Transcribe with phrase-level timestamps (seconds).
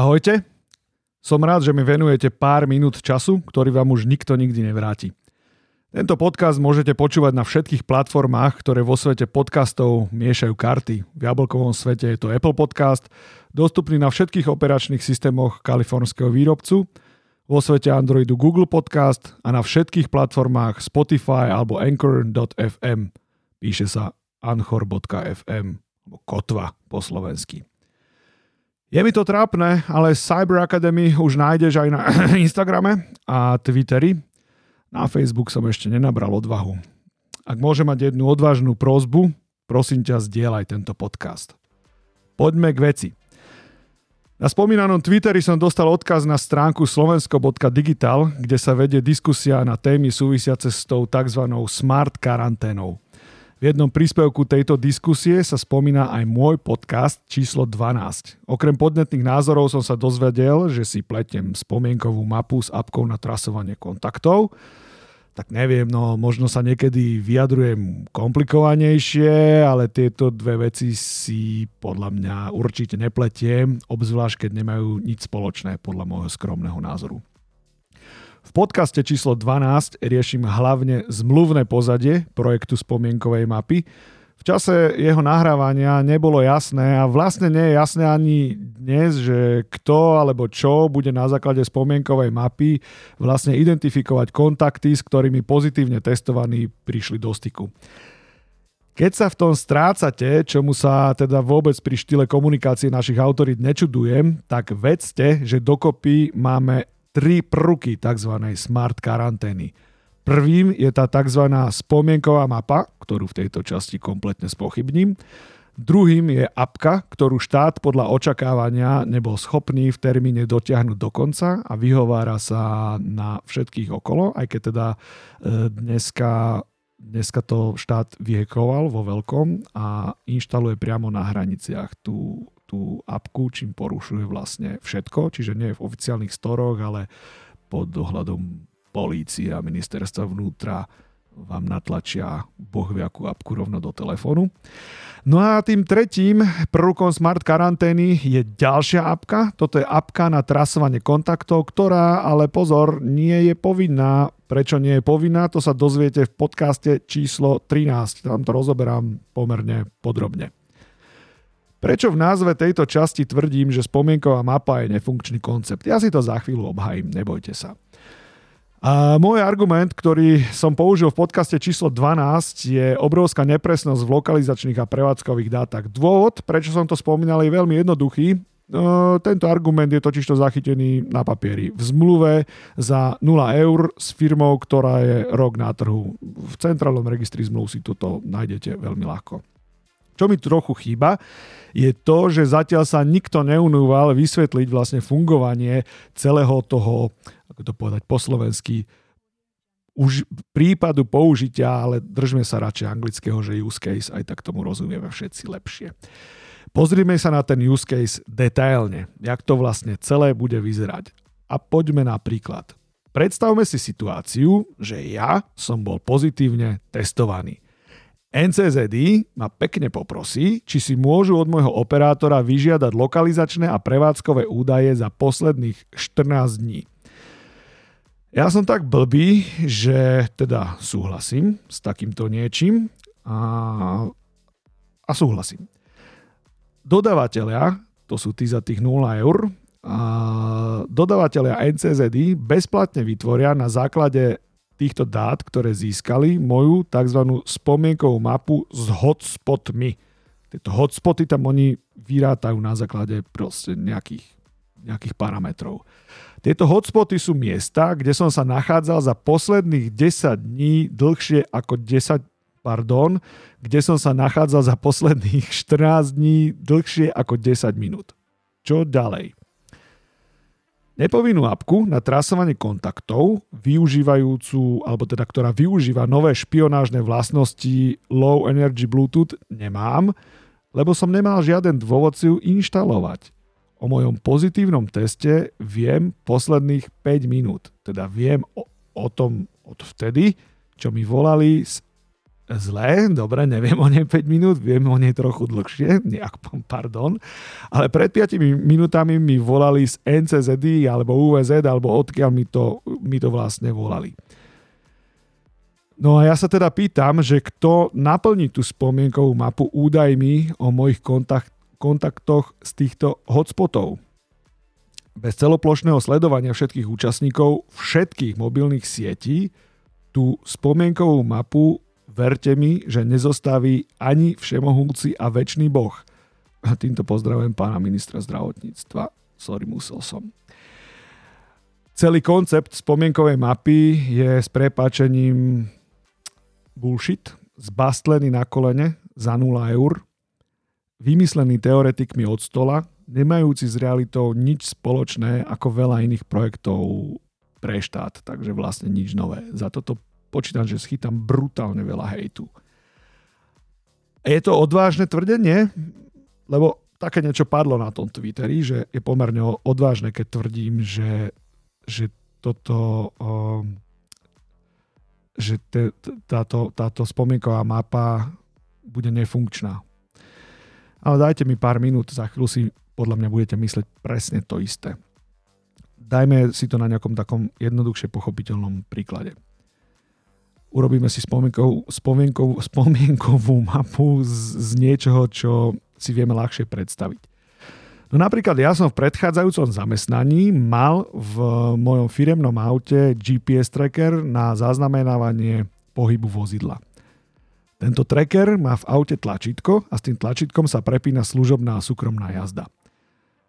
[0.00, 0.48] Ahojte,
[1.20, 5.12] som rád, že mi venujete pár minút času, ktorý vám už nikto nikdy nevráti.
[5.92, 11.04] Tento podcast môžete počúvať na všetkých platformách, ktoré vo svete podcastov miešajú karty.
[11.04, 13.12] V jablkovom svete je to Apple Podcast,
[13.52, 16.88] dostupný na všetkých operačných systémoch kalifornského výrobcu,
[17.44, 23.12] vo svete Androidu Google Podcast a na všetkých platformách Spotify alebo Anchor.fm.
[23.60, 25.76] Píše sa anchor.fm,
[26.24, 27.68] kotva po slovensky.
[28.90, 32.00] Je mi to trápne, ale Cyber Academy už nájdeš aj na
[32.42, 34.18] Instagrame a Twitteri.
[34.90, 36.74] Na Facebook som ešte nenabral odvahu.
[37.46, 39.30] Ak môže mať jednu odvážnu prozbu,
[39.70, 41.54] prosím ťa, zdieľaj tento podcast.
[42.34, 43.08] Poďme k veci.
[44.42, 50.10] Na spomínanom Twitteri som dostal odkaz na stránku slovensko.digital, kde sa vedie diskusia na témy
[50.10, 51.46] súvisiace s tou tzv.
[51.70, 52.98] smart karanténou.
[53.60, 58.40] V jednom príspevku tejto diskusie sa spomína aj môj podcast číslo 12.
[58.48, 63.76] Okrem podnetných názorov som sa dozvedel, že si pletiem spomienkovú mapu s apkou na trasovanie
[63.76, 64.56] kontaktov.
[65.36, 72.36] Tak neviem, no možno sa niekedy vyjadrujem komplikovanejšie, ale tieto dve veci si podľa mňa
[72.56, 77.20] určite nepletiem, obzvlášť keď nemajú nič spoločné podľa môjho skromného názoru.
[78.40, 83.84] V podcaste číslo 12 riešim hlavne zmluvné pozadie projektu spomienkovej mapy.
[84.40, 90.16] V čase jeho nahrávania nebolo jasné a vlastne nie je jasné ani dnes, že kto
[90.16, 92.80] alebo čo bude na základe spomienkovej mapy
[93.20, 97.68] vlastne identifikovať kontakty, s ktorými pozitívne testovaní prišli do styku.
[98.96, 104.40] Keď sa v tom strácate, čomu sa teda vôbec pri štýle komunikácie našich autorít nečudujem,
[104.48, 108.32] tak vedzte, že dokopy máme tri prvky tzv.
[108.54, 109.74] smart karantény.
[110.22, 111.50] Prvým je tá tzv.
[111.74, 115.18] spomienková mapa, ktorú v tejto časti kompletne spochybním.
[115.80, 121.72] Druhým je apka, ktorú štát podľa očakávania nebol schopný v termíne dotiahnuť do konca a
[121.72, 124.96] vyhovára sa na všetkých okolo, aj keď teda e,
[125.72, 126.60] dneska,
[127.00, 133.74] dneska to štát vyhekoval vo veľkom a inštaluje priamo na hraniciach tú, tú apku, čím
[133.74, 137.10] porušuje vlastne všetko, čiže nie v oficiálnych storoch, ale
[137.66, 140.86] pod dohľadom polície a ministerstva vnútra
[141.30, 144.50] vám natlačia bohviakú apku rovno do telefónu.
[145.22, 146.42] No a tým tretím
[146.72, 149.52] prvkom smart karantény je ďalšia apka.
[149.54, 154.32] Toto je apka na trasovanie kontaktov, ktorá, ale pozor, nie je povinná.
[154.50, 158.26] Prečo nie je povinná, to sa dozviete v podcaste číslo 13.
[158.26, 160.59] Tam to rozoberám pomerne podrobne.
[161.80, 165.88] Prečo v názve tejto časti tvrdím, že spomienková mapa je nefunkčný koncept?
[165.88, 167.72] Ja si to za chvíľu obhajím, nebojte sa.
[168.80, 174.80] A môj argument, ktorý som použil v podcaste číslo 12, je obrovská nepresnosť v lokalizačných
[174.80, 175.84] a prevádzkových dátach.
[175.88, 178.40] Dôvod, prečo som to spomínal, je veľmi jednoduchý.
[178.70, 181.74] No, tento argument je totižto zachytený na papieri.
[181.74, 182.44] V zmluve
[182.78, 183.24] za 0
[183.56, 186.16] eur s firmou, ktorá je rok na trhu.
[186.22, 189.42] V centrálnom registri zmluv si toto nájdete veľmi ľahko.
[190.20, 191.16] Čo mi trochu chýba,
[191.72, 197.08] je to, že zatiaľ sa nikto neunúval vysvetliť vlastne fungovanie celého toho,
[197.48, 198.84] ako to povedať po slovensky,
[199.96, 205.08] už prípadu použitia, ale držme sa radšej anglického, že use case, aj tak tomu rozumieme
[205.08, 205.96] všetci lepšie.
[206.76, 211.16] Pozrime sa na ten use case detailne, jak to vlastne celé bude vyzerať.
[211.48, 212.76] A poďme na príklad.
[213.10, 217.58] Predstavme si situáciu, že ja som bol pozitívne testovaný.
[218.30, 224.94] NCZD ma pekne poprosí, či si môžu od môjho operátora vyžiadať lokalizačné a prevádzkové údaje
[224.94, 226.86] za posledných 14 dní.
[228.30, 232.86] Ja som tak blbý, že teda súhlasím s takýmto niečím
[233.26, 233.38] a,
[235.02, 235.66] a súhlasím.
[236.86, 239.98] Dodavatelia, to sú tí za tých 0 eur, a
[240.92, 244.36] dodavatelia NCZD bezplatne vytvoria na základe
[244.80, 247.44] týchto dát, ktoré získali, moju tzv.
[247.44, 250.00] spomienkovú mapu s hotspotmi.
[250.48, 254.24] Tieto hotspoty tam oni vyrátajú na základe proste nejakých,
[254.80, 255.84] nejakých parametrov.
[256.40, 262.24] Tieto hotspoty sú miesta, kde som sa nachádzal za posledných 10 dní dlhšie ako 10
[262.64, 263.20] pardon,
[263.60, 268.16] kde som sa nachádzal za posledných 14 dní dlhšie ako 10 minút.
[268.64, 269.39] Čo ďalej?
[271.00, 278.84] Nepovinnú apku na trasovanie kontaktov, využívajúcu, alebo teda ktorá využíva nové špionážne vlastnosti Low Energy
[278.84, 280.12] Bluetooth, nemám,
[280.76, 283.32] lebo som nemal žiaden dôvod si ju inštalovať.
[283.80, 287.72] O mojom pozitívnom teste viem posledných 5 minút.
[287.80, 290.36] Teda viem o, o tom od vtedy,
[290.76, 291.80] čo mi volali z
[292.58, 297.20] zle, dobre, neviem o nej 5 minút, viem o nej trochu dlhšie, nejak, pardon,
[297.70, 303.22] ale pred 5 minútami mi volali z NCZD alebo UVZ, alebo odkiaľ mi to, mi
[303.22, 304.16] to vlastne volali.
[306.00, 311.04] No a ja sa teda pýtam, že kto naplní tú spomienkovú mapu údajmi o mojich
[311.04, 314.00] kontakt, kontaktoch z týchto hotspotov.
[315.12, 319.52] Bez celoplošného sledovania všetkých účastníkov všetkých mobilných sietí
[320.08, 325.94] tú spomienkovú mapu verte mi, že nezostaví ani všemohúci a väčší boh.
[326.60, 329.08] A týmto pozdravujem pána ministra zdravotníctva.
[329.40, 330.28] Sorry, musel som.
[331.96, 335.68] Celý koncept spomienkovej mapy je s prepáčením
[336.76, 340.00] bullshit, zbastlený na kolene za 0 eur,
[341.00, 346.80] vymyslený teoretikmi od stola, nemajúci s realitou nič spoločné ako veľa iných projektov
[347.60, 349.44] pre štát, takže vlastne nič nové.
[349.52, 350.00] Za toto
[350.30, 352.46] počítam, že schytám brutálne veľa hejtu.
[354.22, 355.68] Je to odvážne tvrdenie?
[356.46, 361.34] Lebo také niečo padlo na tom Twitteri, že je pomerne odvážne, keď tvrdím, že,
[361.88, 363.10] že toto
[365.40, 365.96] že te,
[366.28, 368.28] táto, táto spomienková mapa
[368.84, 369.80] bude nefunkčná.
[371.00, 372.60] Ale dajte mi pár minút, za chvíľu si
[372.92, 375.00] podľa mňa budete mysleť presne to isté.
[375.96, 379.32] Dajme si to na nejakom takom jednoduchšie pochopiteľnom príklade
[380.70, 385.52] urobíme si spomienkovú, spomienkovú, spomienkovú mapu z, z niečoho, čo
[385.98, 387.30] si vieme ľahšie predstaviť.
[388.10, 391.36] No napríklad ja som v predchádzajúcom zamestnaní mal v
[391.78, 396.82] mojom firemnom aute GPS tracker na zaznamenávanie pohybu vozidla.
[397.78, 402.34] Tento tracker má v aute tlačítko a s tým tlačítkom sa prepína služobná a súkromná
[402.34, 402.66] jazda.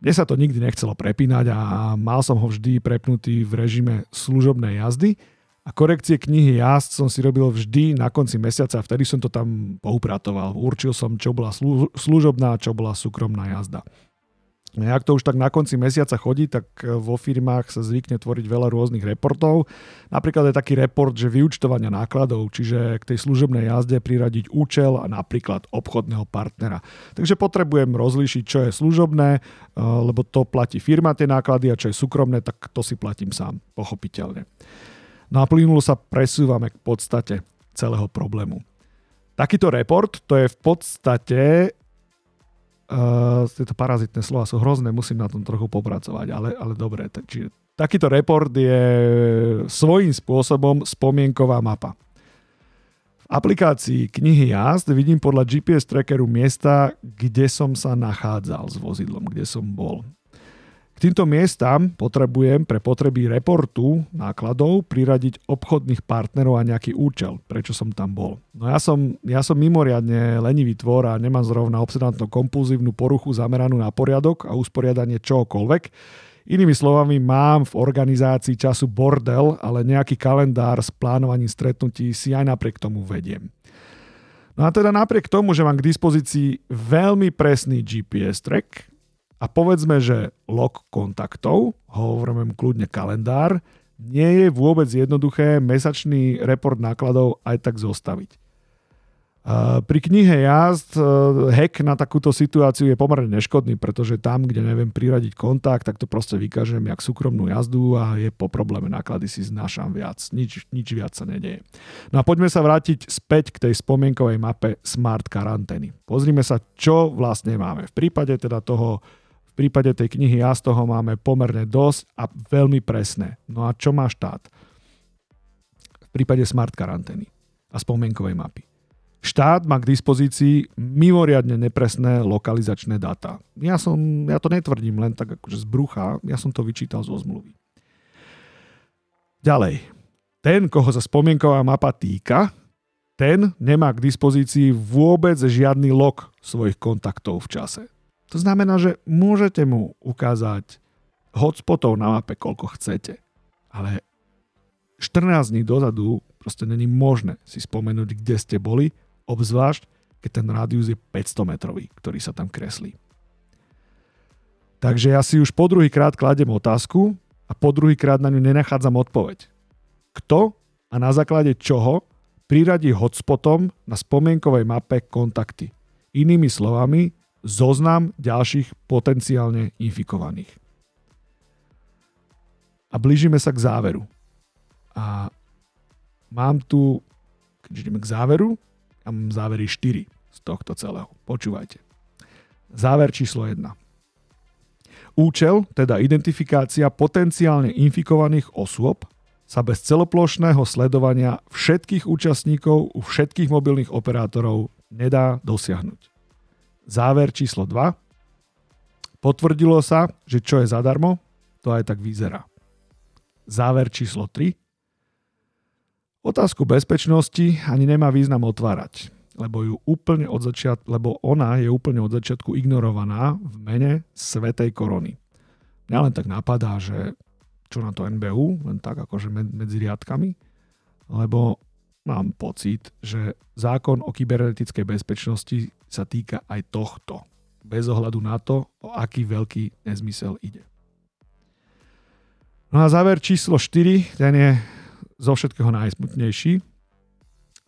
[0.00, 1.58] Mne sa to nikdy nechcelo prepínať a
[1.98, 5.18] mal som ho vždy prepnutý v režime služobnej jazdy,
[5.64, 9.32] a korekcie knihy jazd som si robil vždy na konci mesiaca a vtedy som to
[9.32, 10.52] tam poupratoval.
[10.52, 11.56] Určil som, čo bola
[11.96, 13.80] služobná a čo bola súkromná jazda.
[14.74, 18.42] Ak to už tak na konci mesiaca chodí, tak e, vo firmách sa zvykne tvoriť
[18.42, 19.70] veľa rôznych reportov.
[20.10, 25.06] Napríklad je taký report, že vyučtovania nákladov, čiže k tej služobnej jazde priradiť účel a
[25.06, 26.82] napríklad obchodného partnera.
[27.14, 29.40] Takže potrebujem rozlíšiť, čo je služobné, e,
[29.78, 33.62] lebo to platí firma tie náklady a čo je súkromné, tak to si platím sám,
[33.78, 34.42] pochopiteľne.
[35.32, 37.40] No a plynulo sa presúvame k podstate
[37.74, 38.62] celého problému.
[39.34, 41.42] Takýto report, to je v podstate
[42.90, 47.10] uh, tieto parazitné slova sú hrozné, musím na tom trochu popracovať, ale, ale dobre.
[47.10, 48.82] Čiže takýto report je
[49.66, 51.98] svojím spôsobom spomienková mapa.
[53.24, 59.24] V aplikácii knihy jazd vidím podľa GPS trackeru miesta, kde som sa nachádzal s vozidlom,
[59.32, 60.04] kde som bol.
[60.94, 67.74] K týmto miestam potrebujem pre potreby reportu nákladov priradiť obchodných partnerov a nejaký účel, prečo
[67.74, 68.38] som tam bol.
[68.54, 73.74] No ja som, ja som mimoriadne lenivý tvor a nemám zrovna obsedantno kompulzívnu poruchu zameranú
[73.74, 75.82] na poriadok a usporiadanie čohokoľvek.
[76.44, 82.54] Inými slovami, mám v organizácii času bordel, ale nejaký kalendár s plánovaním stretnutí si aj
[82.54, 83.50] napriek tomu vediem.
[84.54, 88.93] No a teda napriek tomu, že mám k dispozícii veľmi presný GPS track,
[89.44, 93.60] a povedzme, že log kontaktov, hovoríme kľudne kalendár,
[94.00, 98.40] nie je vôbec jednoduché mesačný report nákladov aj tak zostaviť.
[99.84, 101.04] Pri knihe jazd e,
[101.52, 106.08] hack na takúto situáciu je pomerne neškodný, pretože tam, kde neviem priradiť kontakt, tak to
[106.08, 110.16] proste vykážem jak súkromnú jazdu a je po probléme náklady si znášam viac.
[110.32, 111.60] Nič, nič viac sa nedeje.
[112.08, 115.92] No a poďme sa vrátiť späť k tej spomienkovej mape Smart karantény.
[116.08, 117.84] Pozrime sa, čo vlastne máme.
[117.84, 119.04] V prípade teda toho
[119.54, 123.38] v prípade tej knihy ja z toho máme pomerne dosť a veľmi presné.
[123.46, 124.42] No a čo má štát?
[125.94, 127.30] V prípade smart karantény
[127.70, 128.66] a spomienkovej mapy.
[129.22, 133.38] Štát má k dispozícii mimoriadne nepresné lokalizačné dáta.
[133.62, 137.14] Ja, som, ja to netvrdím len tak akože z brucha, ja som to vyčítal zo
[137.14, 137.54] zmluvy.
[139.38, 139.86] Ďalej.
[140.42, 142.50] Ten, koho sa spomienková mapa týka,
[143.14, 147.82] ten nemá k dispozícii vôbec žiadny log svojich kontaktov v čase.
[148.34, 150.82] To znamená, že môžete mu ukázať
[151.38, 153.22] hotspotov na mape, koľko chcete.
[153.70, 154.02] Ale
[154.98, 158.90] 14 dní dozadu proste není možné si spomenúť, kde ste boli,
[159.30, 159.86] obzvlášť,
[160.18, 162.98] keď ten rádius je 500 metrový, ktorý sa tam kreslí.
[164.82, 167.14] Takže ja si už po druhý krát kladem otázku
[167.46, 169.46] a po druhý krát na ňu nenachádzam odpoveď.
[170.10, 170.58] Kto
[170.90, 172.02] a na základe čoho
[172.50, 175.70] priradí hotspotom na spomienkovej mape kontakty?
[176.12, 180.48] Inými slovami, zoznam ďalších potenciálne infikovaných.
[182.88, 184.02] A blížime sa k záveru.
[184.96, 185.28] A
[186.32, 187.04] mám tu,
[187.68, 188.56] keď ideme k záveru,
[189.04, 191.12] A mám závery 4 z tohto celého.
[191.28, 191.76] Počúvajte.
[192.72, 193.60] Záver číslo 1.
[195.14, 199.04] Účel, teda identifikácia potenciálne infikovaných osôb,
[199.44, 206.13] sa bez celoplošného sledovania všetkých účastníkov u všetkých mobilných operátorov nedá dosiahnuť.
[206.84, 207.96] Záver číslo 2.
[209.24, 211.16] Potvrdilo sa, že čo je zadarmo,
[211.64, 212.44] to aj tak vyzerá.
[213.48, 214.52] Záver číslo 3.
[216.24, 222.00] Otázku bezpečnosti ani nemá význam otvárať, lebo, ju úplne od začiat- lebo ona je úplne
[222.00, 225.20] od začiatku ignorovaná v mene Svetej korony.
[225.88, 227.12] Mňa len tak napadá, že
[227.68, 230.32] čo na to NBU, len tak akože medzi riadkami,
[231.12, 231.60] lebo
[232.04, 237.24] mám pocit, že zákon o kybernetickej bezpečnosti sa týka aj tohto,
[237.64, 240.60] bez ohľadu na to, o aký veľký nezmysel ide.
[242.68, 244.50] No a záver číslo 4, ten je
[245.16, 246.60] zo všetkého najsmutnejší,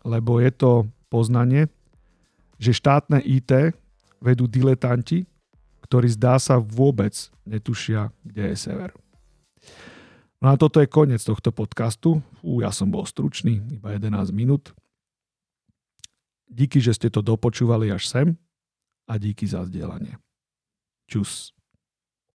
[0.05, 1.71] lebo je to poznanie,
[2.59, 3.73] že štátne IT
[4.19, 5.25] vedú diletanti,
[5.87, 7.15] ktorí zdá sa vôbec
[7.47, 8.91] netušia, kde je sever.
[10.45, 12.21] No a toto je koniec tohto podcastu.
[12.45, 14.77] Ú, ja som bol stručný, iba 11 minút.
[16.47, 18.29] Díky, že ste to dopočúvali až sem
[19.09, 20.21] a díky za zdieľanie.
[21.09, 21.56] Čus.